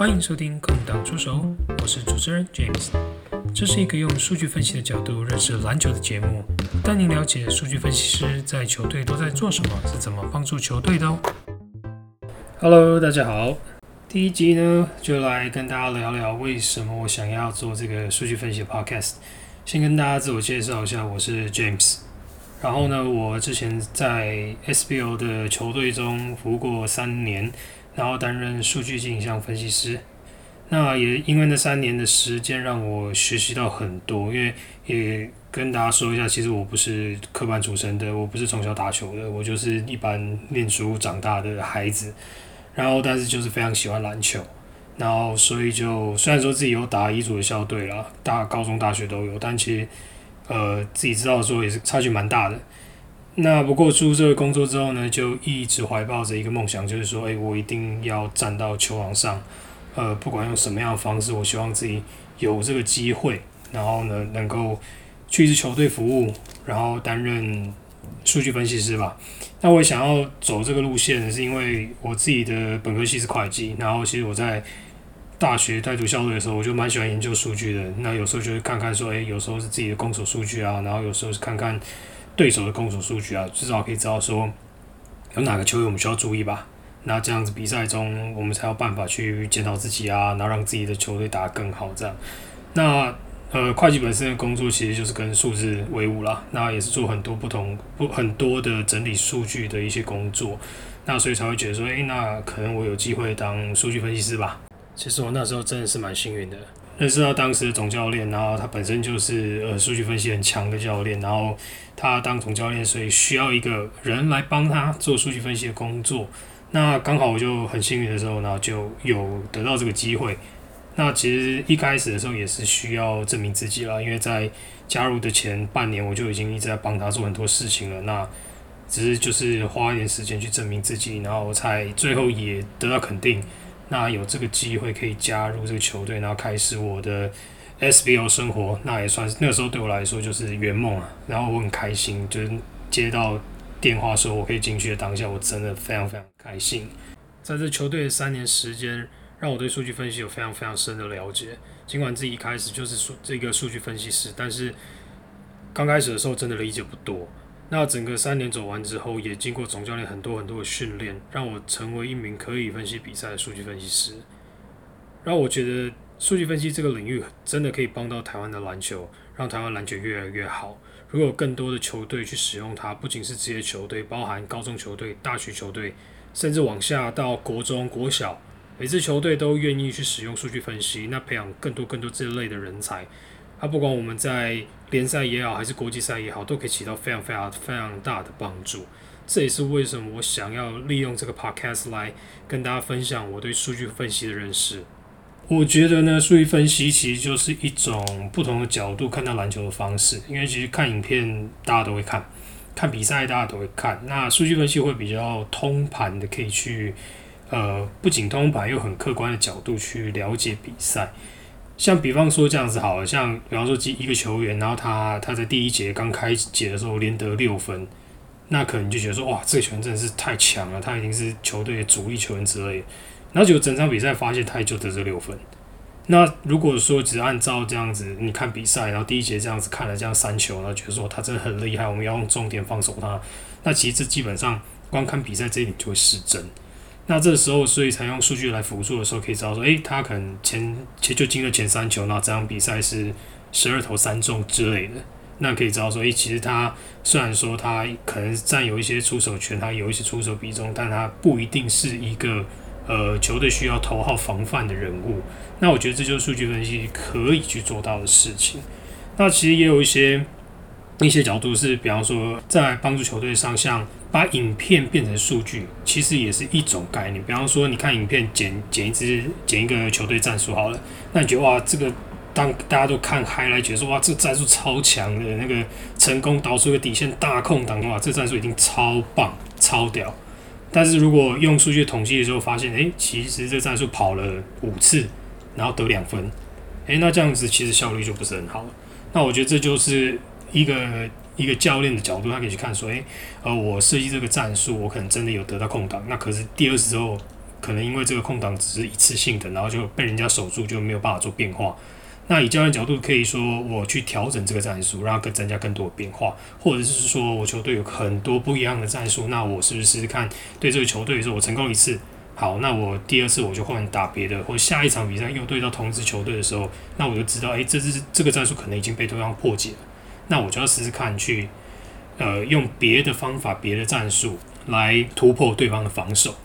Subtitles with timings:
[0.00, 1.44] 欢迎收听空档出手，
[1.82, 2.88] 我是主持人 James。
[3.54, 6.42] 这是一个用数据分析的角度认识篮球的节目，
[6.82, 11.18] 带您了解数据分析师在球队都在做什么，是怎么帮助球队的哦。
[12.60, 13.58] Hello，大家好。
[14.08, 19.16] 第一集呢，就来跟大家聊聊为什么我想要做这个数据分析 Podcast。
[19.66, 21.98] 先跟大家自我介绍一下，我是 James。
[22.62, 27.52] 然后呢，我之前在 SBO 的球队中服务过三年，
[27.94, 29.98] 然后担任数据镜像分析师。
[30.68, 34.54] 那也因为那三年的时间让我学习到很多，因为
[34.86, 42.14] 也跟大家说一下，其实我不是科班出身的，我不是从小打球的，我就是一般念书长大的孩子。
[42.72, 44.40] 然后，但是就是非常喜欢篮球，
[44.96, 49.88] 然后所以就虽然说自己有打乙组的校队啦，大高中、大学都有，但其实
[50.46, 52.56] 呃自己知道说也是差距蛮大的。
[53.36, 59.42] 那不过出这个工作之后呢，就一直怀抱着一个梦想，就是说，哎，我一定要站到球场上。
[59.96, 62.00] 呃，不管用什么样的方式，我希望自己
[62.38, 63.40] 有这个机会，
[63.72, 64.78] 然后呢，能够
[65.28, 66.32] 去一支球队服务，
[66.64, 67.72] 然后担任
[68.24, 69.16] 数据分析师吧。
[69.60, 74.62] 那我想要走这个路线，是因为我自己的本科系是会计，然后其实我在
[75.38, 77.82] 大学在读校队的时候，我就蛮喜欢研究数据的。
[77.98, 81.78] 那有时候就会看看说，诶，有时候是自己的攻守数据啊，然后有时候是看看
[82.36, 84.50] 对手的攻守数据啊，至少可以知道说
[85.34, 86.66] 有哪个球员我们需要注意吧。
[87.04, 91.90] 那这样子比赛中，我们才有办法去检讨自己啊，然后让自己的球队打得更好。
[91.96, 92.14] 这样，
[92.74, 93.14] 那
[93.52, 96.42] 呃，会计本身的工作其实就是跟数字为伍啦。
[96.50, 100.58] 那也是做很多不同不很多的整理数据的一些工作。
[101.06, 104.60] 那所以才会觉得说，诶，那可能我有机会当数据分析师吧。
[105.00, 106.58] 其实我那时候真的是蛮幸运的，
[106.98, 111.56] 认识到当时的总教练，然后他本身就是呃数据分析很强的教练，然后
[111.96, 116.28] 他当总教练，所以需要一个人来帮他做数据分析的工作。
[116.72, 120.36] 那刚好我就很幸运的时候，呢，就有得到这个机会。
[120.96, 124.50] 那其实一开始的时候也是需要证明自己了，因为在
[124.86, 128.02] 加入的前半年，我就已经一直在帮他做很多事情了。
[128.02, 128.28] 那
[128.86, 133.42] 只是就是花一点时间去证明自己，然后才最后也得到肯定。
[133.90, 137.30] 那有这个机会可以加入这个球队，然后开始我的
[137.80, 141.06] SBO 生活，那也算是那个时候对我来说就是圆梦啊。
[141.28, 142.50] 然后我很开心，就是
[142.90, 143.38] 接到。
[143.80, 146.86] 电话说我可以进去的当下，我真的非常非常开心。
[147.42, 149.08] 在这球队的三年时间，
[149.38, 151.56] 让我对数据分析有非常非常深的了解。
[151.86, 154.74] 尽管自己一开始就是数这个数据分析师，但是
[155.72, 157.26] 刚开始的时候真的理解不多。
[157.72, 164.14] 那整个三年走完之后，也经过总教练很多很多的训练，让我成为一名可以分析比赛的数据分析师。
[165.22, 170.80] 让我觉得数据分析这个领域真的可以帮到台湾的篮球，让台湾篮球越来越好。
[171.10, 175.94] 如果更多的球队去使用它，不仅是职业球队，包含高中球队、大学球队，
[176.34, 178.40] 甚至往下到国中、国小，
[178.78, 183.06] 每支球队都愿意去使用数据分析，那培养更多更多这类的人才，
[183.60, 188.86] 它不管我们在联赛也好，还是国际赛也好，都可以起到非常非常非常大的帮助。
[189.26, 192.12] 这也是为什么我想要利用这个 podcast 来
[192.48, 194.82] 跟大家分享我对数据分析的认识。
[195.46, 200.20] 我觉得呢，数据分析其实就是一种不同的角度看待篮球的方式。
[200.28, 202.28] 因为其实看影片大家都会看，
[202.74, 204.00] 看比赛大家都会看。
[204.06, 206.94] 那数据分析会比较通盘的，可以去
[207.50, 211.12] 呃，不仅通盘又很客观的角度去了解比赛。
[211.80, 217.88] 像比方说这样子，好了，像比方说一个球员，然后他他在第一节刚开节的时候连得六分，
[218.48, 222.84] 那可能就觉得说，哇，这个球员真的是太强了，他已经是球队的主力球员之类的。
[223.32, 225.34] 然后就整场比赛发现他也就得这六分。
[226.08, 233.18] 那如果说只按照这样子，你看比赛，然后第一节这样子看了这样三球，然后觉得说他真的很厉害，我们要用重点放手他。
[233.62, 236.44] 那其实这基本上光看比赛这一点就会失真。
[237.10, 243.12] 那这时候所以才用数据来辅助的时候，可以知道说，诶，他可能前前就进了前三球，那这场比赛是
[243.50, 244.94] 十二投三中之类的。
[245.38, 246.72] 那可以知道说，诶，其实他
[247.02, 252.44] 虽然说他可能占有一些出手权，他有一些出手比重，但他不一定是一个。
[252.88, 255.20] 呃，球队需要头号防范的人物，
[255.60, 258.60] 那我觉得这就是数据分析可以去做到的事情。
[259.16, 260.24] 那其实也有一些
[260.98, 267.22] 一些角度是，比方说在帮助球队上，像把影片变成数据，其实也是一种概念。
[267.24, 270.80] 比方说，你看影片剪剪一支剪一个球队战术好了，
[271.12, 271.92] 那你觉得哇，这个
[272.34, 275.64] 当大家都看嗨来，觉得说哇，这个战术超强的，那个
[275.98, 280.12] 成功导出一个底线大空档，哇，这战术已经超棒超屌。
[280.72, 285.06] 但是如果用数据统计的时候发现，诶，其实这战术跑了五次，
[285.56, 286.30] 然后得两分，
[286.86, 288.68] 诶，那这样子其实效率就不是很好了。
[289.12, 290.16] 那我觉得这就是
[290.52, 290.74] 一个
[291.40, 293.02] 一个教练的角度，他可以去看说，诶，
[293.42, 297.16] 呃，我设计这个战术，我可能真的有得到空档，那可是第二次之后
[297.60, 301.74] 可能因为这个空档只是一次性的，然后就被人家守住，就没有办法做变化。
[302.28, 310.28] 那以教练角度，可以说我去调整这个战术，让它更增加更多的变化，或者是说我球队有很多不一样的战术，那我是不是看
[310.60, 311.98] 对这个球队的时候，我成功一次，
[312.36, 319.76] 好，那我第二次我就换打别的，或下一场比赛又对到同支球队的时候，那我就知道，诶，这支这个战术可能已经被对方破解了，
[320.30, 321.48] 那我就要试试看去，
[322.16, 324.38] 呃，用别的方法、别的战术
[324.68, 326.36] 来突破对方的防守。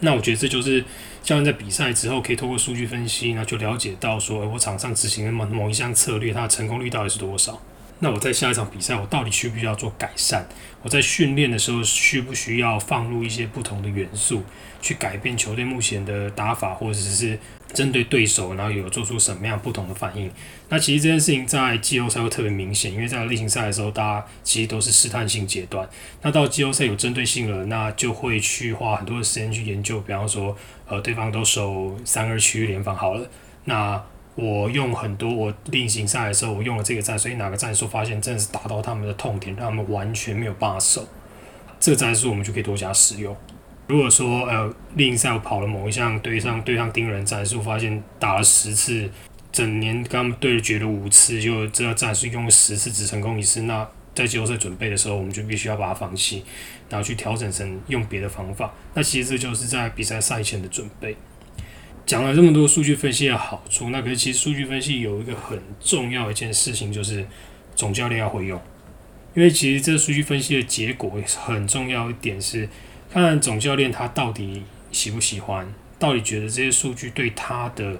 [0.00, 0.84] 那我觉得这就是
[1.22, 7.60] 教练在比赛之后可以通过数据分析，那就了解到说，我场上执行的某某一项策略，它的成功率到底是多少。
[8.02, 10.44] 那我在下一场比赛，我到底需不需要做改善？
[10.82, 14.42] 我在训练的时候需不需要放入一些不同的元素，
[14.80, 17.38] 去改变球队目前的打法，或者是
[17.72, 20.28] 针对对手，然后有做出什么样不同的反应？
[20.68, 25.88] 那其实这件事情在季后赛会特别明显，因为在例行赛的时候，大家其实都是试探性阶段。
[26.22, 30.56] 那到季后赛有针对性了，那就会去花很多的时间去研究，比方说，
[30.88, 33.30] 呃，对方都守三二区域联防好了，
[33.66, 34.02] 那。
[34.34, 41.06] 我用很多我例行赛的时候，我用了这个战术，哪个战术发现真的是打到他们的痛点，让他们完全没有办法守，
[41.78, 43.36] 这个战术我们就可以多加使用。
[43.88, 49.10] 如果说呃例行赛我跑了某一项对上对上盯人战术，发现打了十次，
[49.52, 56.42] 整年跟他们对决了五次，就这个战术用了十次只成功一次，那在季后赛准备的时候，我们就必须要把它放弃，
[56.88, 58.72] 然后去调整成用别的方法。
[58.94, 61.14] 那其实这就是在比赛赛前的准备。
[62.12, 67.26] 讲了这么多数据分析的好处，那可是其实数据分析有一个很重要一件事情，就是
[67.74, 68.60] 总教练要会用。
[69.34, 71.10] 因为其实这数据分析的结果
[71.42, 72.68] 很重要一点是，
[73.10, 77.98] 看总教练他到底喜不喜欢，到底觉得这些数据对他的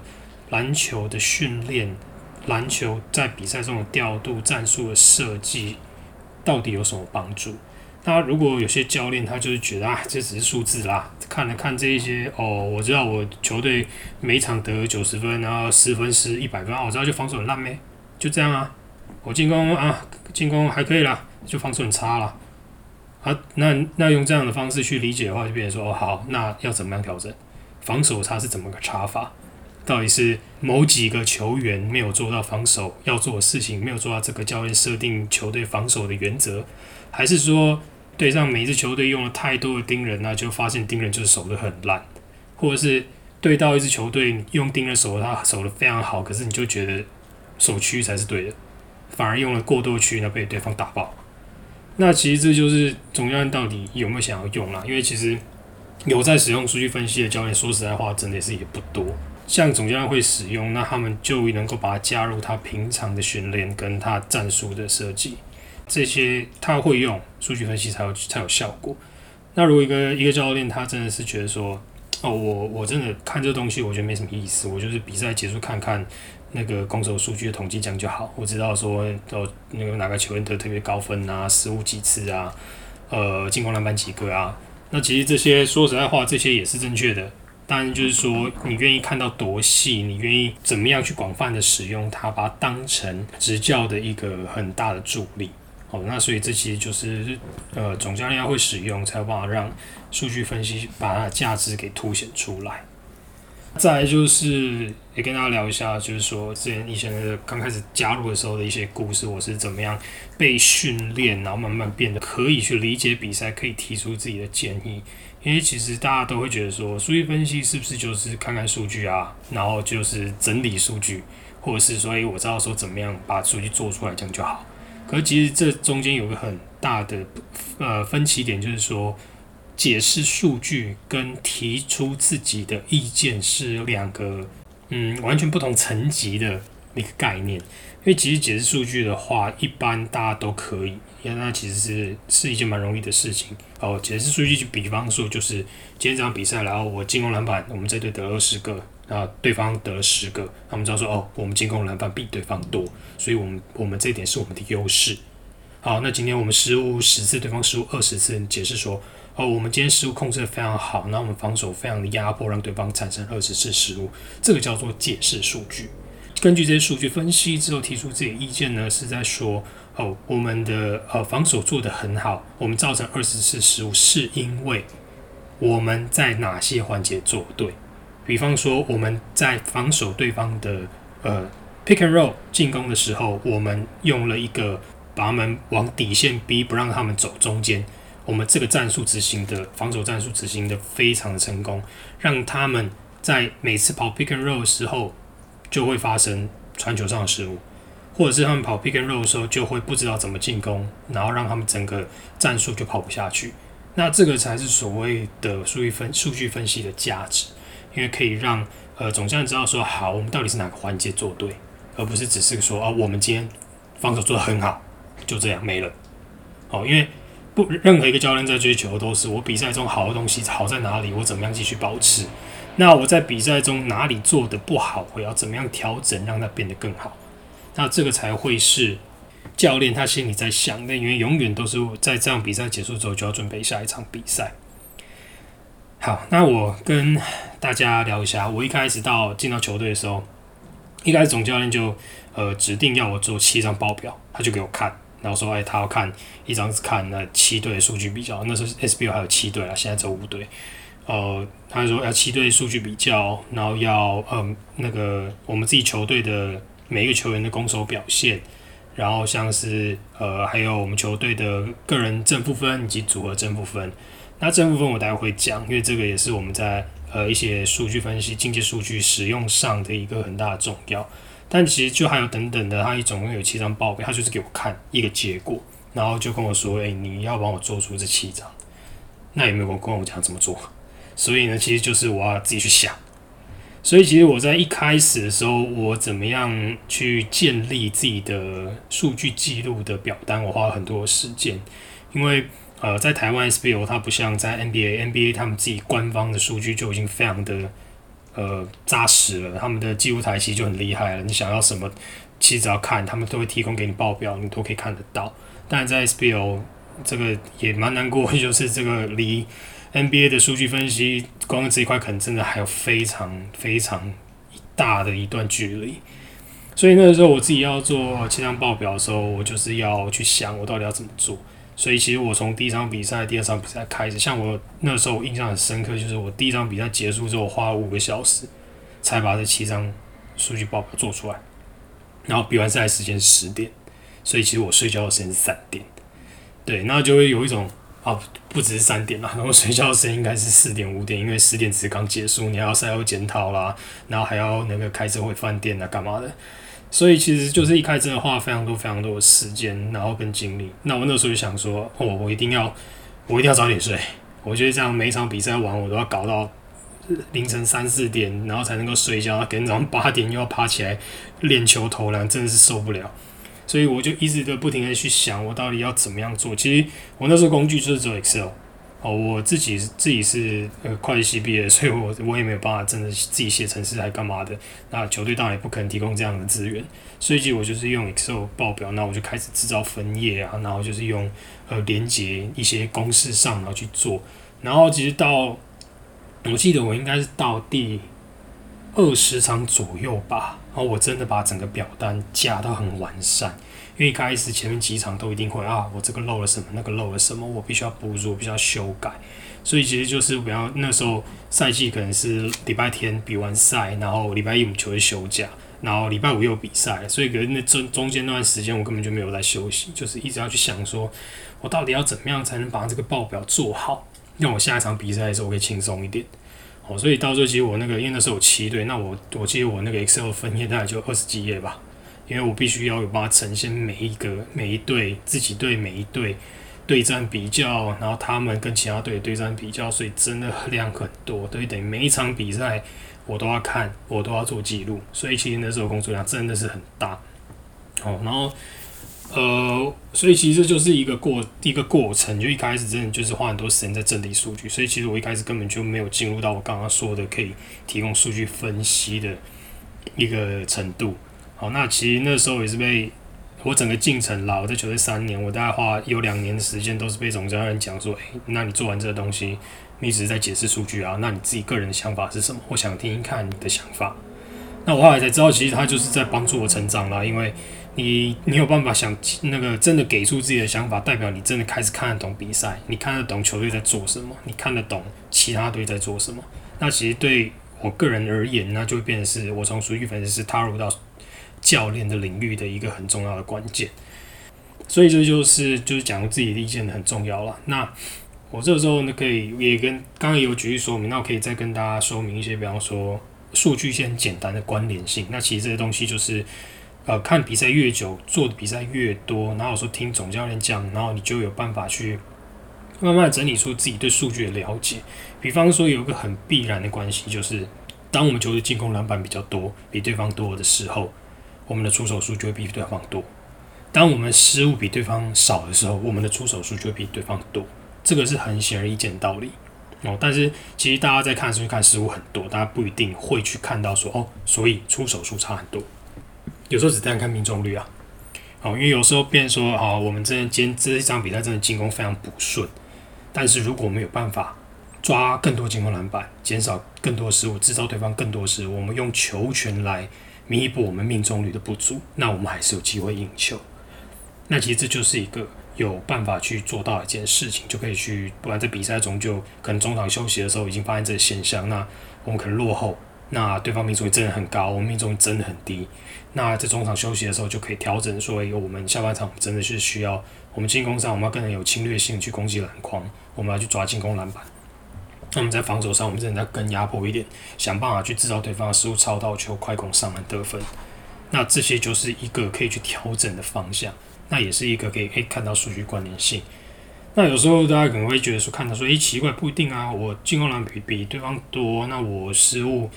[0.51, 1.95] 篮球的训练、
[2.45, 5.77] 篮球在比赛中的调度、战术的设计，
[6.45, 7.55] 到底有什么帮助。
[8.05, 13.87] 那如果有些教练他就是觉得啊，这只是数字啦，看了看这一些哦，我知道我球队
[14.19, 17.79] 每场得九十分，然后十分失一百分啊，我知道就防守很烂咩，
[18.19, 18.69] 就这样啊，
[19.23, 22.35] 我进攻啊进攻还可以啦，就防守很差啦。
[23.23, 27.33] 啊，那那用这样的方式去理解的话，就变成说哦好，那要怎么样调整
[27.79, 29.31] 防守差是怎么个差法？
[29.85, 36.65] 到底是某几个球员没有做到防守要做的事情，没有做到这个教练设定球队防守的原则，
[37.09, 37.81] 还是说？
[38.15, 42.05] 对上每一支球队用了太多的盯人，那就发现盯人就是守得很烂，
[42.55, 43.05] 或者是
[43.41, 47.03] 对到一支球队用盯人守，他守得非常好，可是你就觉得
[47.57, 48.53] 守区才是对的，
[49.09, 51.13] 反而用了过多区，那被对方打爆。
[51.97, 54.83] 那其实这就是总教练到底有没有想要用啦？
[54.85, 55.37] 因为其实
[56.05, 59.05] 有在使用数据分析的教练，说实在话，真的是也不多。
[59.45, 65.37] 像总教练会使用，那他们就能够把它加入他平常的训练跟他战术的设计。
[65.87, 68.95] 这些他会用数据分析才有才有效果。
[69.55, 71.79] 那如果一个一个教练他真的是觉得说，
[72.21, 76.03] 哦，我我真的看这东西，我觉得没什么意思，我就是比赛结束看看
[76.53, 78.33] 那个攻守数据的统计这样就好。
[78.35, 82.53] 我知道说，哦，那个哪个球员得特别高分啊，失误几次啊，
[83.09, 84.57] 呃，进攻篮板几个啊。
[84.89, 87.31] 那其实这些说实在话，这些也是正确的。
[87.65, 95.49] 当然就是说，你愿意看到多细，你愿意怎么样去广泛的使用它，把它当成执教的一个很大的助力。
[95.93, 97.37] 哦，那所以这其实就是
[97.75, 99.71] 呃总教练要会使用，才有办法让
[100.09, 102.83] 数据分析把它的价值给凸显出来。
[103.77, 109.99] 再来就是也跟大家聊一下，就是说之前以前的刚开始加入的时候的一些故事，我是怎么样
[110.35, 114.99] 被训练，然后慢慢变得可以去理解比赛，可以提出自己的建议。
[115.43, 121.21] 因为其实大家都会觉得说，数据分析是不是就是看看数据啊，然后就是整理数据，
[121.61, 124.65] 或者是说，诶，我知道说怎么样把数据做出来，这样就好。
[125.13, 127.23] 而其实这中间有个很大的
[127.77, 129.15] 呃分歧点，就是说
[129.77, 134.49] 解释数据跟提出自己的意见是两个
[134.89, 136.59] 嗯完全不同层级的
[136.95, 137.59] 一个概念。
[137.59, 143.55] 因为其实解释数据的话，一般大家都可以，因为那其实是是一件蛮容易的事情。
[143.79, 145.57] 哦，解释数据就比方说，就是
[145.97, 148.83] 今天这场比赛，然后我进攻篮板，我们这队得二十个。
[149.13, 152.83] 啊，对方得了十个，他们知道说哦，我们进攻篮板比对方多，
[153.17, 155.17] 所以我们我们这一点是我们的优势。
[155.81, 159.01] 好，那今天我们失误十次，对方失误二十次，解释说
[159.35, 164.09] 哦，我们今天失误控制的非常好，那我们防守非常的压迫，让对方产生二十次失误，
[164.41, 165.89] 这个叫做解释数据。
[166.41, 169.63] 根据这些数据分析之后提出自己的意见呢，是在说
[169.95, 174.85] 哦，我们的呃防守做得很好，我们造成二十次失误是因为
[175.59, 177.73] 我们在哪些环节做对。
[178.25, 180.81] 比方说，我们在防守对方的
[181.21, 181.49] 呃
[181.85, 184.79] pick and roll 进攻的时候，我们用了一个
[185.15, 187.83] 把他们往底线逼，不让他们走中间。
[188.25, 191.83] 我们这个战术执行的防守战术执行的非常的成功，
[192.19, 192.89] 让他们
[193.21, 195.13] 在每次跑 pick and roll 的时候
[195.69, 197.57] 就会发生传球上的失误，
[198.13, 202.07] 或者是他们跑 pick and roll 的时候就会不知道怎么进攻，然后让他们整个
[202.39, 203.53] 战术就跑不下去。
[203.95, 207.47] 那这个才是所谓的数据分数据分析的价值，
[207.95, 208.65] 因为可以让
[208.97, 211.49] 呃总教练知道说好，我们到底是哪个环节做对，
[211.95, 213.47] 而不是只是说啊我们今天
[213.99, 214.81] 防守做得很好，
[215.25, 215.91] 就这样没了。
[216.69, 217.07] 哦，因为
[217.53, 222.25] 不任何一个教练在追求都是我比赛中好的东西好在哪里，我怎么样继续保持。
[222.75, 227.15] 那我在比赛中哪里做的不好，我要怎么样调整让它变得更好？
[227.75, 228.97] 那这个才会是。
[229.57, 234.51] 教练他心里在想，那因为永远都是在这样比赛结束之后就要准备下一场比赛。
[236.05, 237.17] 好，那我跟
[237.61, 240.21] 大家聊一下，我一开始到进到球队的时候，
[241.05, 241.95] 一开始总教练就
[242.35, 246.11] 呃指定要我做七张报表，他就给我看，然后说哎他要看
[246.45, 250.45] 一张是看那七队的数据比较，那时候 SBO 还有七队啊，现在只有五队。
[251.05, 258.41] 呃，他说要七队数据比较，然后要嗯那个我们自己球队的每一个球员的攻守表现。
[258.95, 263.89] 然后像是呃，还有我们球队的个人正负分以及组合正负分。
[264.43, 271.09] 那这部分我待会会讲，因为这个也是我们在呃一些数据分析、经济数据使用上的一个很大的重要。
[271.47, 278.45] 但其实就还有等等的，他一总共有七张报表，他就是给我看一个结果，然后就跟我说：“哎，你要帮我做出这七张。”
[279.31, 280.59] 那有没有跟我讲怎么做？
[281.15, 282.93] 所以呢，其实就是我要自己去想。
[283.81, 291.57] 所以其实我在一开始的时候，我怎么样去建立自己的数据记录的表单，我花了很多时间。
[292.11, 292.45] 因为
[292.83, 297.71] 呃，在台湾 SBO 它不像在 NBA，NBA 他们自己官方的数据就已经非常的
[298.35, 301.23] 呃扎实了，他们的记录台其实就很厉害了。
[301.23, 301.89] 你想要什么，
[302.41, 305.33] 其实只要看，他们都会提供给你报表，你都可以看得到。
[305.69, 306.59] 但在 SBO
[307.05, 309.45] 这个也蛮难过， 就是这个离。
[309.93, 314.11] NBA 的数据分析，光这一块可能真的还有非常非常
[314.75, 315.99] 大的一段距离。
[316.75, 321.37] 所以那个时候我自己要做气象报表的时候，我就是要去想我到底要怎么做。
[321.75, 328.47] 所以其实我从第一场比赛、第二场比赛开始，像我那时候印象很深刻，就是我第一场比赛结束之后，花了五个小时
[329.01, 329.91] 才把这七张
[330.37, 331.39] 数据报表做出来。
[332.25, 333.69] 然后比完赛时间十点，
[334.23, 335.83] 所以其实我睡觉的时间是三点。
[336.65, 337.69] 对，那就会有一种。
[338.03, 343.73] 啊，不只是三点啦，然后睡觉的时间应该是四点五点，因为十点只是刚结束，你还要赛后检讨啦，
[344.09, 346.29] 然后还要那个开车回饭店啊，干嘛的？
[346.93, 350.69] 所以其实就是一开真的花非常多非常多的时间，然后跟精力。
[350.83, 352.71] 那我那时候就想说，哦，我一定要，
[353.25, 353.97] 我一定要早点睡。
[354.43, 356.47] 我觉得这样每一场比赛完，我都要搞到
[357.31, 360.95] 凌晨三四点，然后才能够睡觉，可能早上八点又要爬起来
[361.41, 363.11] 练球投篮，真的是受不了。
[363.65, 366.55] 所以我就一直都不停的去想，我到底要怎么样做。
[366.55, 368.49] 其实我那时候工具就是做 Excel，
[369.03, 374.57] 哦，我自己自己是呃会计系毕业，所以我我也没有办法真的自己写程式来干嘛的。
[374.91, 376.81] 那球队当然也不可能提供这样的资源，
[377.19, 381.29] 所以其实我就是用 Excel 报表，那我就开始制造分页啊，然后就是用
[381.67, 384.21] 呃连接一些公式上然后去做。
[384.61, 385.57] 然后其实到
[386.45, 387.99] 我记得我应该是到第
[388.95, 390.57] 二十场左右吧。
[390.75, 393.55] 然后我真的把整个表单加到很完善，
[393.97, 399.11] 因为一开始前面几场都一定会啊，我这个漏了什么，那个漏了什么，我必须要补足，必须要修改。
[399.63, 405.47] 所以其实就是比方那时候赛季可能是礼拜天比完赛，然后礼拜一我们就会休假，
[405.81, 411.09] 然后礼拜五又比赛，所以可能那中中间那段时间我根本就没有在休息，就是一直要去想说，
[411.61, 414.07] 我到底要怎么样才能把这个报表做好，
[414.37, 416.25] 让我下一场比赛的时候我可以轻松一点。
[416.85, 421.79] 哦，所以到时候其实我那个，因为那时候有七队，那我我记得我那个 Excel 分页大概就二十几页吧，
[422.27, 426.35] 因为我必须要有办法呈现每一个每一队自己队每一队
[426.85, 432.83] 对战比较，然后他们跟其他队对战比较，所以真的量很多，对，等于每一场比赛
[433.25, 437.19] 我都要看，我都要做记录，所以其实那时候工作量真的是很大。
[438.03, 438.51] 哦，然后。
[439.35, 447.51] 呃，所以其实就是一个过一个过程，就一开始真的就是花很多时间在整理数据，所以其实我一开始根本就没有进入到我刚刚说的可以
[447.87, 449.35] 提供数据分析的
[450.15, 451.17] 一个程度。
[451.63, 453.09] 好，那其实那时候也是被
[453.63, 459.57] 我整个进程啦，我在球队三年，我大概花有两年的时间都是被总教练讲说，诶，那你做完这个东西，
[459.99, 462.59] 你只是在解释数据啊，那你自己个人的想法是什么？
[462.67, 464.13] 我想听听看你的想法。
[464.83, 467.53] 那我后来才知道，其实他就是在帮助我成长啦，因为。
[467.95, 476.43] 你你有办法想那个真的给出自己的想法，代表你真的开始看得懂比赛，你看得懂球队在做什么，你看得懂其他队在做什么。
[476.79, 477.51] 那其实对
[477.81, 480.89] 我个人而言，那就会变成是我从数据分析师踏入到
[481.63, 483.89] 教练的领域的一个很重要的关键。
[484.87, 487.57] 所以这就是就是讲自己的意见很重要了。
[487.65, 487.91] 那
[488.51, 493.19] 我这个时候呢，可以也跟刚刚有举例说明，那我可以再跟大家说明一些，比方说
[493.53, 495.25] 数据一些简单的关联性。
[495.31, 496.45] 那其实这些东西就是
[497.05, 502.19] 呃，看比赛越久，做的比赛越多，然后说听总教练讲，然后你就有办法去
[502.99, 504.97] 慢慢整理出自己对数据的了解。
[505.41, 507.67] 比方说有一个很必然的关系，就是
[508.11, 511.11] 当我们球队进攻篮板比较多，比对方多的时候，
[511.73, 513.19] 我们的出手数就会比对方多；
[513.91, 517.65] 当我们失误比对方少的时候，我们的出手数就会比对方多。
[518.03, 519.49] 这个是很显而易见的道理
[520.03, 520.15] 哦。
[520.21, 525.81] 但是其实大家在看的时候看失误很多，大家不一定会去看到说哦，所以出手数差很多。
[526.69, 527.89] 有时候只单看命中率啊，
[528.61, 532.69] 哦，因为有时候变说哦，我们真的今这一场比赛真的进攻非常不顺，
[533.33, 534.55] 但是如果我们有办法。
[535.01, 538.77] 抓更多进攻篮板，减少更多失误，制造对方更多失误。
[538.77, 540.07] 我们用球权来
[540.47, 543.59] 弥补我们命中率的不足，那我们还是有机会赢球。
[544.49, 551.87] 那其实这就是一个有办法去做到一件事情，就可以去，不然在比赛中就可能中场休息的时候已经发现这个现象，那
[552.25, 552.97] 我们可能落后，
[553.29, 555.87] 那对方命中率真的很高，我们命中率真的很低。
[556.33, 563.01] 那在中场休息的时候就可以调整，说我们下半场真的是需要我们进攻上我们要更有侵略性去攻击篮筐，
[563.33, 564.43] 我们要去抓进攻篮板。
[565.35, 567.25] 那我们在防守上，我们真的要更压迫一点，
[567.57, 570.61] 想办法去制造对方的失误、超到球、快攻上篮得分。
[571.31, 573.91] 那这些就是一个可以去调整的方向，
[574.29, 576.41] 那也是一个可以可以看到数据关联性。
[577.15, 582.89] 那有时候大家可能会觉得说，看到说，诶，奇怪，不一定啊，我进攻篮比比对方多，那我失误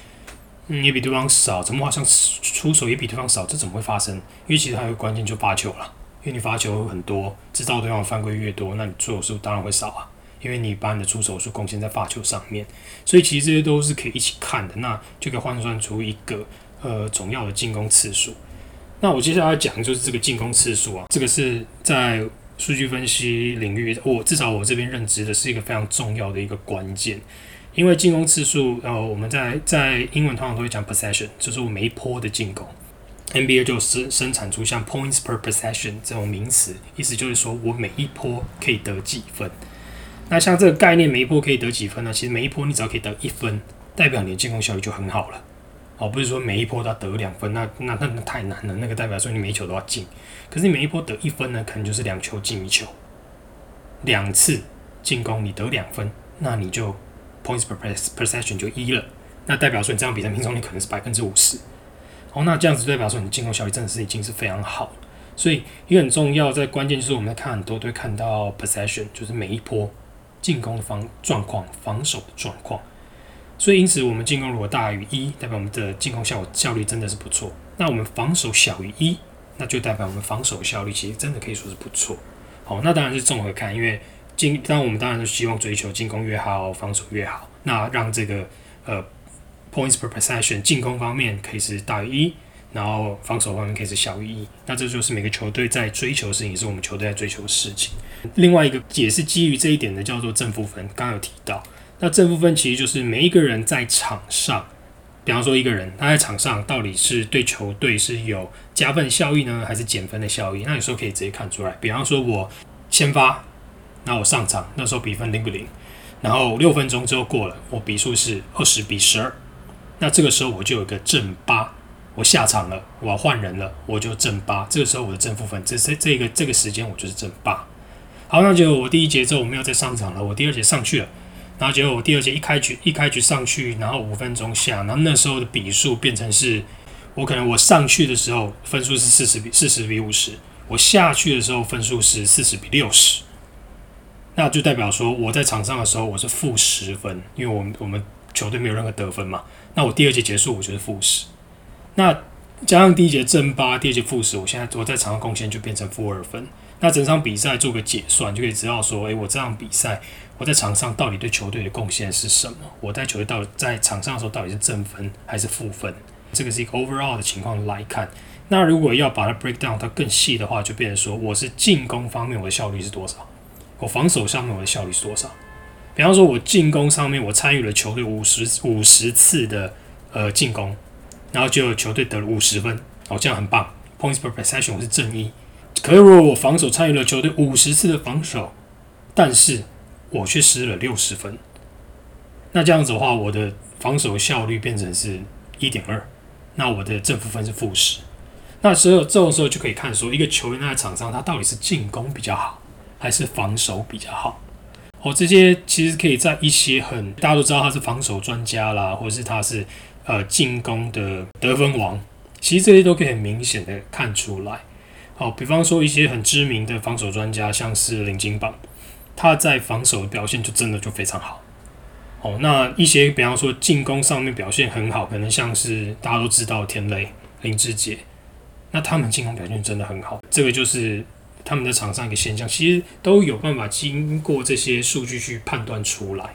[0.68, 2.04] 嗯也比对方少，怎么好像
[2.42, 3.46] 出手也比对方少？
[3.46, 4.14] 这怎么会发生？
[4.14, 10.08] 因为其实还有关键就发球了，因为你发球很多，制造对方犯规越多，那你出手数当然会少啊。
[10.40, 12.64] 因为你把你的出手数贡献在发球上面，
[13.04, 14.74] 所以其实这些都是可以一起看的。
[14.76, 16.46] 那就可以换算出一个
[16.82, 18.34] 呃总要的进攻次数。
[19.00, 22.24] 那我接下来讲就是这个进攻次数啊，这个是在
[22.58, 27.20] 数据分析领域，我至少我这边认知的是一个非常重要的一个关键。
[27.74, 32.66] 因为进攻次数，呃，我们在在英文通常都会讲 possession，就是我每一波的进攻。
[33.32, 39.50] NBA 就生生产出像 points per possession 这种名词，意思就是说我每一波可以得几分。
[40.28, 42.12] 那像这个概念，每一波可以得几分呢？
[42.12, 43.60] 其实每一波你只要可以得一分，
[43.94, 45.42] 代表你的进攻效率就很好了。
[45.98, 48.74] 哦，不是说每一波都要得两分，那那那太难了。
[48.76, 50.04] 那个代表说你每一球都要进，
[50.50, 52.86] 可是你每一波得一分呢，可能就是两球进一球，
[54.02, 54.60] 两次
[55.02, 56.10] 进攻你得两分，
[56.40, 56.94] 那你就
[57.44, 59.04] points per possession 就一了。
[59.46, 61.56] 那代表说你这样比赛命中率可能是百分之五十。
[62.32, 64.92] 哦，那这样子代表说你进攻效率真的是已经是非常好。
[65.36, 69.88] 所以也很重要，在关键就是我们在看很多都会看到 possession，就是每一波。
[70.40, 72.80] 进攻的方状况，防守的状况，
[73.58, 77.52] 所以因此我们进攻如果大于一，代表我们的进攻效效率真的是不错。
[77.78, 79.18] 那我们防守小于一，
[79.56, 82.16] 那就代表我们防守效率其实真的可以说是不错。
[82.64, 84.00] 好，那当然是综合看，因为
[84.36, 88.48] 进，当我们当然是希望追求进攻越好，防守越好，那让这个
[88.84, 89.04] 呃
[89.72, 92.34] points per possession 进攻方面可以是大于一。
[92.72, 97.94] 然后防守方面可以是小于一，那这就是每个球队在追求的事情，也是我们球队在追求的事情。
[98.34, 100.86] 另外一个也是基于这一点的，叫做正负分。
[100.94, 101.62] 刚刚有提到，
[102.00, 104.66] 那正负分其实就是每一个人在场上，
[105.24, 110.62] 比方说一个人他在场上到底是对球队是有加分效益呢，还是减分的效益？
[110.66, 111.70] 那有时候可以直接看出来。
[111.80, 112.50] 比方说我
[112.90, 113.42] 先发，
[114.04, 115.66] 那我上场那时候比分零不零，
[116.20, 119.32] 然后六分钟之后过了，我比数是二十比十二，
[120.00, 121.72] 那这个时候我就有一个正八。
[122.16, 124.66] 我下场了，我要换人了，我就正八。
[124.68, 127.64] 这个时候我的正负分，这这这个这个时间我就是正八。
[128.26, 131.08] 好，那结果我第一节之后我没有再上场了，我第二节上去了，
[131.58, 136.64] 然后结果我第二节一开局一开局上去，然后五分钟下，然后那时候的比数变成是，
[137.14, 140.32] 我可能我上去的时候分数是四十比四十比五十，
[140.68, 143.22] 我下去的时候分数是四十比六十，
[144.36, 148.02] 那就代表说我在场上的时候我是负十分，因为我们我们
[148.32, 151.26] 球队没有任何得分嘛，那我第二节结束我就是负十。
[151.96, 152.18] 那
[152.64, 156.46] 加上第一节正八，第二节负十，我现在我在场上贡献就变成负二分。
[156.80, 160.00] 那整场比赛做个解算，就可以知道说，诶，我这场比赛
[160.38, 162.56] 我在场上到底对球队的贡献是什么？
[162.80, 165.94] 我在球队到在场上的时候到底是正分还是负分？
[166.32, 168.08] 这个是一个 overall 的情况来看。
[168.48, 173.26] 那如果要把它 break down 它更细的话，就变成说，我是进攻方面我的效率是多少？
[173.78, 175.30] 我防守上面我的效率是多少？
[175.94, 179.72] 比方说，我进攻上面我参与了球队五十五十次的
[180.12, 180.76] 呃进攻。
[181.36, 182.74] 然后就球队得了五十分，
[183.10, 183.70] 哦，这样很棒。
[184.00, 185.30] Points per possession 是正一，
[185.82, 188.54] 可是如果我防守参与了球队五十次的防守，
[189.14, 189.62] 但是
[190.08, 191.36] 我却失了六十分，
[192.52, 195.20] 那这样子的话，我的防守效率变成是
[195.58, 196.08] 一点二，
[196.54, 197.98] 那我的正负分是负十。
[198.62, 202.62] 那时候这种时候就可以看说，一个球员在场上他到底是进攻比较好，
[202.98, 204.40] 还是防守比较好。
[205.02, 209.64] 哦，这些其实可以在一些很大家都知道他是防守专家啦，或者是他是
[210.06, 212.00] 呃进攻的得分王，
[212.40, 214.60] 其实这些都可以很明显的看出来。
[215.16, 218.54] 好，比方说一些很知名的防守专家，像是林金榜，
[219.16, 221.42] 他在防守的表现就真的就非常好。
[222.22, 227.08] 哦，那一些比方说进攻上面表现很好，可能像是大家都知道田雷、
[227.42, 227.98] 林志杰，
[228.72, 231.04] 那他们进攻表现真的很好，这个就是
[231.44, 236.34] 他们的场上一个现象，其实都有办法经过这些数据去判断出来。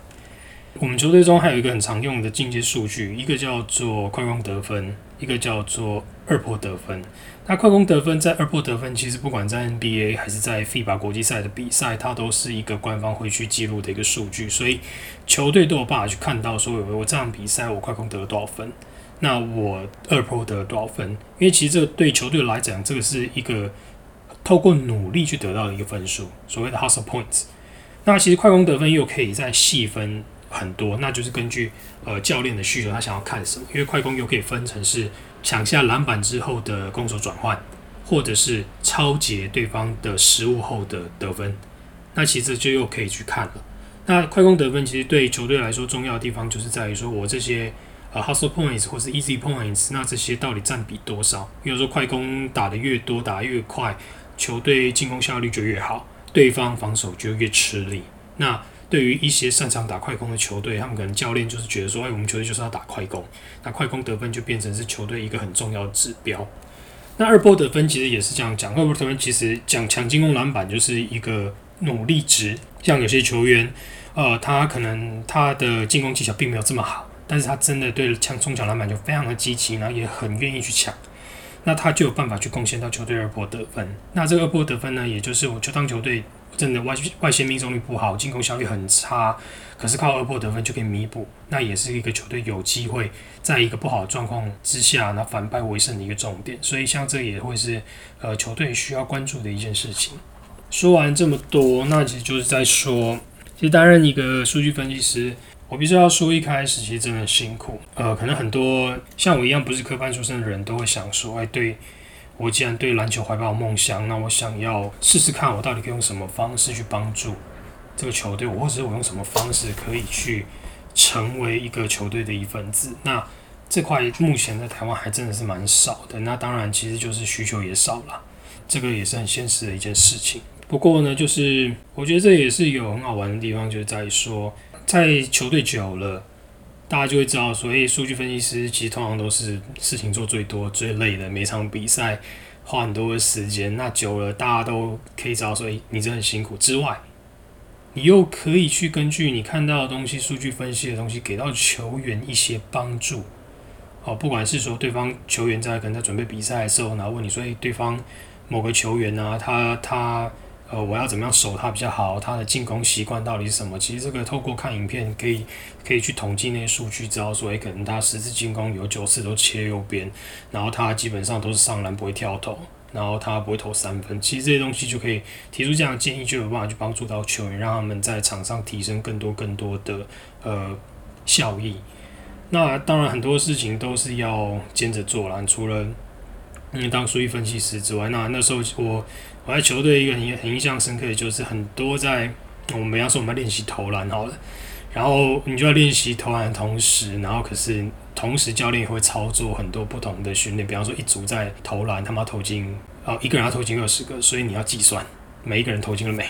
[0.82, 7.00] 我们球队中还有一个很常用的进阶数据，一个叫做快攻得分，一个叫做二破得分。
[7.46, 14.80] 那快攻得分在二破得分，其实不管在 NBA 还是在 FIBA 国际赛的比赛，它都是一个官方会去记录的一个数据，所以
[15.28, 18.74] 球队都有办法去看到说，我这场比赛我快攻得了多少分，
[19.20, 21.12] 那我二破得了多少分？
[21.38, 23.72] 因为其实这对球队来讲，这个是一个
[24.44, 27.44] 透过努力去得到的一个分数，所谓的 hustle points。
[28.06, 31.72] 那其实快攻得分又可以再细分很多，那就是根据
[32.06, 35.10] 呃教练的需求，他想要看什么，因为快攻又可以分成是。
[35.44, 37.60] 抢下篮板之后的攻守转换，
[38.06, 41.58] 或者是超截对方的失误后的得分，
[42.14, 43.54] 那其实就又可以去看了。
[44.06, 47.74] 那快攻得分其实对球队来说重要的地方，就是在于说我这些
[48.14, 51.50] 呃 hustle points 或是 easy points，那这些到底占比多少？
[51.64, 53.98] 比如说快攻打得越多，打得越快，
[54.38, 58.04] 球队进攻效率就越好，对方防守就越吃力。
[58.38, 58.62] 那
[58.92, 63.26] 对于一些擅长打快攻的球队，他们可能教练就是觉得说，哎，我们球队就是要打快攻，
[63.64, 66.46] 那快攻得分就变成是球队一个很重要的指标。
[67.16, 72.58] 那二波得分其实也是这样讲，二波得分其实讲抢进攻篮板就是一个努力值。
[72.84, 73.72] 像有些球员，
[74.14, 80.94] 呃，他可能他的进攻技巧并没有这么好，但是他真的对抢冲抢篮板就非常的积极，然后也很愿意去抢，
[81.64, 83.88] 那他就有办法去贡献到球队二波得分。
[84.12, 86.26] 那这个二波得分呢，也就是我就当球队。
[86.58, 89.36] 真的外外线命中率不好，进攻效率很差，
[89.78, 93.10] 可是靠二波得分就可以弥补，那也是一个球队有机会
[93.42, 96.58] 在一个不好的状况之下，那反败为胜的一个重点。
[96.62, 97.82] 所以像这也会是
[98.20, 100.14] 呃球队需要关注的一件事情。
[100.70, 103.20] 说完这么多，那其实就是在说，
[103.56, 105.36] 其实担任一个数据分析师，
[105.68, 107.82] 我必须要说，一开始其实真的辛苦。
[107.96, 111.78] 呃，可能很多像我一样不是科班出身的人都会想说，哎，对。
[112.38, 117.36] 我既然对篮球怀抱梦想，那我想要试试看，我到底可以用什么方式去帮助
[117.96, 120.46] 这个球队，或者是我用什么方式可以去
[120.96, 122.96] 成为一个球队的一份子。
[123.04, 123.24] 那
[123.70, 126.20] 这块目前在台湾还真的是蛮少的。
[126.22, 128.22] 那当然，其实就是需求也少了，
[128.67, 130.41] 这个也是很现实的一件事情。
[130.67, 134.54] 不过呢，就是我觉得这也是有很好玩的地方，就是在说，
[134.86, 136.24] 在球队久了。
[136.92, 142.20] 大家就会知道，所以数据分析师其实通常都是事情做最多、最累的，每场比赛
[142.66, 143.78] 花很多的时间。
[143.78, 146.58] 那久了，大家都可以知道，所以你真的很辛苦。
[146.58, 147.00] 之外，
[147.94, 153.24] 你又可以去根据你看到的东西、数据分析的东西，给到球员一些帮助。
[154.04, 157.98] 哦，不管是说对方球员在可能在准备比赛的时候，然后问你说，诶，对方
[158.50, 160.30] 某个球员呢，他他。
[160.72, 162.20] 呃，我要怎么样守他比较好？
[162.20, 163.78] 他的进攻习惯到底是什么？
[163.78, 165.46] 其实这个透过看影片可以
[165.86, 170.10] 可以去统计那些数据，知道说，诶，可能他十次进攻有九次都切右边，
[170.50, 172.58] 然后他基本上都是上篮不会跳投，
[172.94, 174.20] 然后他不会投三分。
[174.22, 180.08] 其实这些东西就可以提出这样的建议，就有办法去帮助到球员，让他们在场上提升更多更多的
[180.42, 180.74] 呃
[181.26, 181.76] 效益。
[182.50, 185.86] 那当然很多事情都是要兼着做啦，除了
[186.72, 189.06] 嗯当数据分析师之外，那那时候我。
[189.44, 192.32] 我在球队一个很很印象深刻的就是很多在
[192.74, 194.34] 我们比方说我们练习投篮好了，
[194.94, 202.72] 然后你就要练习投篮的同时，然后可是同时教练也会操作很多不同的训练，比方说一组在投篮，他们要投进
[203.04, 205.04] 哦一个人要投进二十个，所以你要计算
[205.44, 206.24] 每一个人投进了没。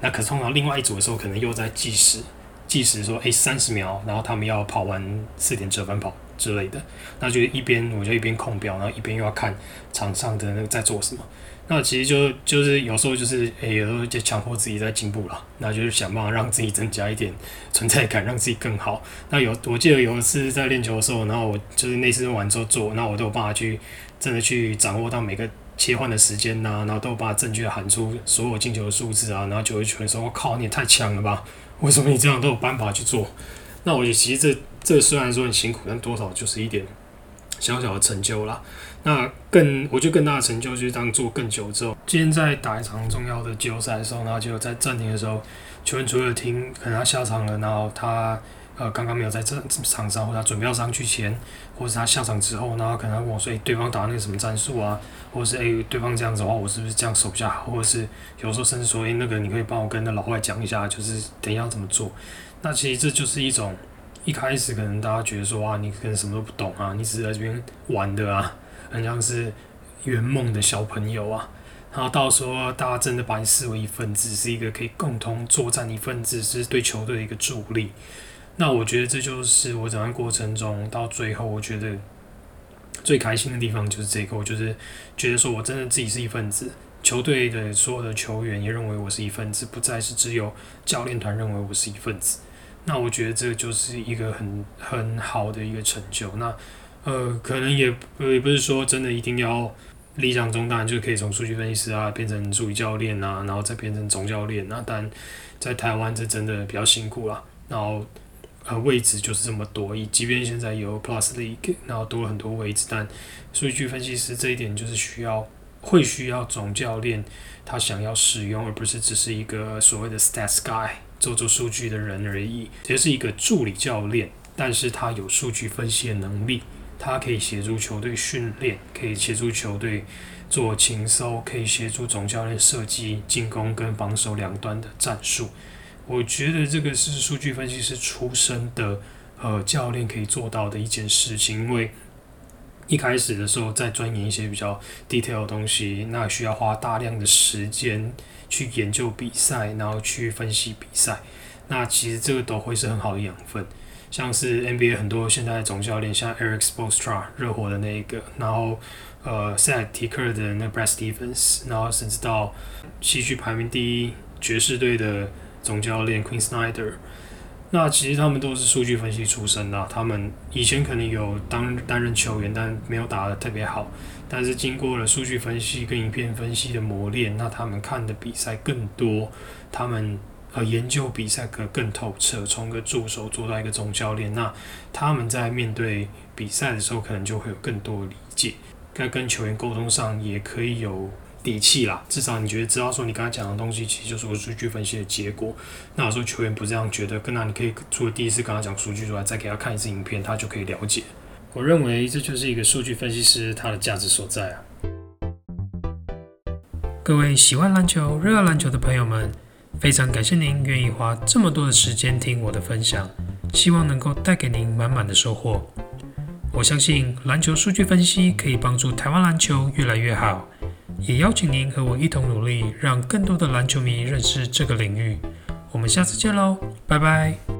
[0.00, 2.20] 那可是通常另外一组的时候，可能又在计时，
[2.68, 5.04] 计时说诶三十秒，然后他们要跑完
[5.36, 6.82] 四点折返跑之类的，
[7.20, 9.54] 那就一边我就一边控表，然后一边又要看
[9.92, 11.22] 场上的那个在做什么。
[11.68, 17.32] 那其实就就是有时候就是诶，有时候就强迫自己在进步了，那就是想办法让自己增加一点
[17.72, 19.00] 存在感，让自己更好。
[19.30, 23.78] 那有我记得有一次在练球的时候，然后我就是那次完之后做，那我都有办法去
[24.18, 31.44] 真的去掌握到每个切换的时间呐，然后都有办法正确喊出所有进球的数字啊，然后就会觉得说：“我靠，你也太强了吧？
[31.80, 33.26] 为什么你这样都有办法去做？”
[33.84, 36.86] 那我也其实这这虽然说很辛苦，但多少就是一点
[37.58, 38.60] 小小的成就啦。
[39.04, 45.42] 那更，我觉得更大的成就就是当做更久之后，今天在打一场重要的季后赛的时候，然后就在暂停的时候，
[45.84, 48.40] 球员除了听可能他下场了，然后他
[48.76, 51.36] 呃刚刚没有在这场上，或者他准备要上去前，
[51.76, 55.00] 或者他下场之后，然后可能问我说：“诶，对方打那个什么战术啊？”
[55.34, 57.48] 或者是诶，对方这样子的话，我是不是这样守下？
[57.48, 58.06] 或者是
[58.40, 62.12] 有时候甚至说：“诶，那个你可以帮我跟那老外讲一下，就是等一下怎么做。”
[62.62, 63.76] 那其实这就是一种
[64.24, 68.56] 一开始可能大家觉得说：“啊，你可能什么都不懂啊，你只是在这边玩的啊，
[68.90, 69.52] 很像是
[70.04, 71.48] 圆梦的小朋友啊。”
[71.92, 77.90] 然后到时候大家真的把你视为一份子，是一个可以共同作战一份子，是对球队的一个助力。
[78.56, 81.98] 那我觉得这就是我整个过程中到最后，我觉得
[83.02, 84.74] 最开心的地方就是这个，我就是
[85.16, 86.70] 觉得说我真的自己是一份子，
[87.02, 90.54] 球队的所有的球员也认为我是一份子，不再是只有
[90.86, 92.38] 教练团认为我是一份子。
[92.84, 96.30] 那我觉得这就是一个很很好的一个成就。
[96.36, 96.54] 那
[97.04, 97.86] 呃，可能也
[98.18, 99.74] 也不是说真的一定要
[100.16, 104.82] 理想中当然就可以从数据分析师啊变成助理教练啊，然后再变成总教练啊。
[104.86, 105.10] 但
[105.58, 108.04] 在台湾这真的比较辛苦啦，然后。
[108.64, 113.04] 呃，位置就是这么多，以即便现在有 Plus League，然后多了很多位置，但
[113.52, 115.44] 数据分析师这一点就是需要
[115.80, 117.24] 会需要总教练
[117.64, 120.90] 他想要使用，而不是只是一个所谓的 Stats Guy
[121.22, 122.68] 做做数据的人而已。
[122.82, 126.60] 这是一个助理教练，但是他有数据分析的能力，
[126.98, 130.04] 他可以协助球队训练，可以协助球队
[130.50, 135.48] 做情搜，可以协助总教练设计进攻跟防守两端的战术。
[136.08, 139.00] 我觉得这个是数据分析师出身的
[139.40, 141.92] 呃教练可以做到的一件事情，因为
[142.92, 144.78] 一开始的时候在钻研一些比较
[145.08, 148.12] detail 的东西，那需要花大量的时间
[148.50, 151.20] 去研究比赛，然后去分析比赛。
[151.68, 153.64] 那其实这个都会是很好的养分，
[154.10, 158.78] 像是 NBA 很多现在的总教练，像 Eric Spoelstra 热火的那一个，然后
[159.24, 162.54] 呃塞提克的那 Brad Stevens，然后甚至到
[163.00, 165.30] 西区排名第一爵士队的。
[165.62, 166.94] 总教练 Queen Snyder，
[167.74, 169.88] 那其实他们都是数据分析出身的。
[169.90, 173.90] 他们以前可能有当担任球员，但没有打得特别好。
[174.28, 179.32] 但是经过了数据分析跟影片分析的磨练，那他们看的比赛更多，
[179.72, 180.18] 他们
[180.52, 182.44] 呃研究比赛可更透彻。
[182.44, 184.52] 从个助手做到一个总教练，那
[184.92, 186.06] 他们在面对
[186.36, 188.52] 比赛的时候，可能就会有更多理解，
[188.92, 191.10] 在跟球员沟通上也可以有。
[191.42, 195.54] 底气啦，至少你觉得知道说你刚才讲的东西，其实就是我数据分析的结果。
[195.96, 201.02] 那有时候球员不这样觉得，跟那你可以除了第一次跟他讲数据之外，再给他看一次影片，他就可以了解。
[201.52, 204.62] 我认为这就是一个数据分析师他的价值所在啊。
[207.04, 209.30] 各位喜欢篮球、热爱篮球的朋友们，
[209.80, 213.10] 非常感谢您愿意花这么多的时间听我的分享，
[213.52, 215.68] 希望能够带给您满满的收获。
[216.52, 220.48] 我相信篮球数据分析可以帮助台湾篮球越来越好。
[220.98, 225.18] 也邀请您和我一同努力，让更多的篮球迷认识这个领域。
[225.70, 227.51] 我们下次见喽，拜拜。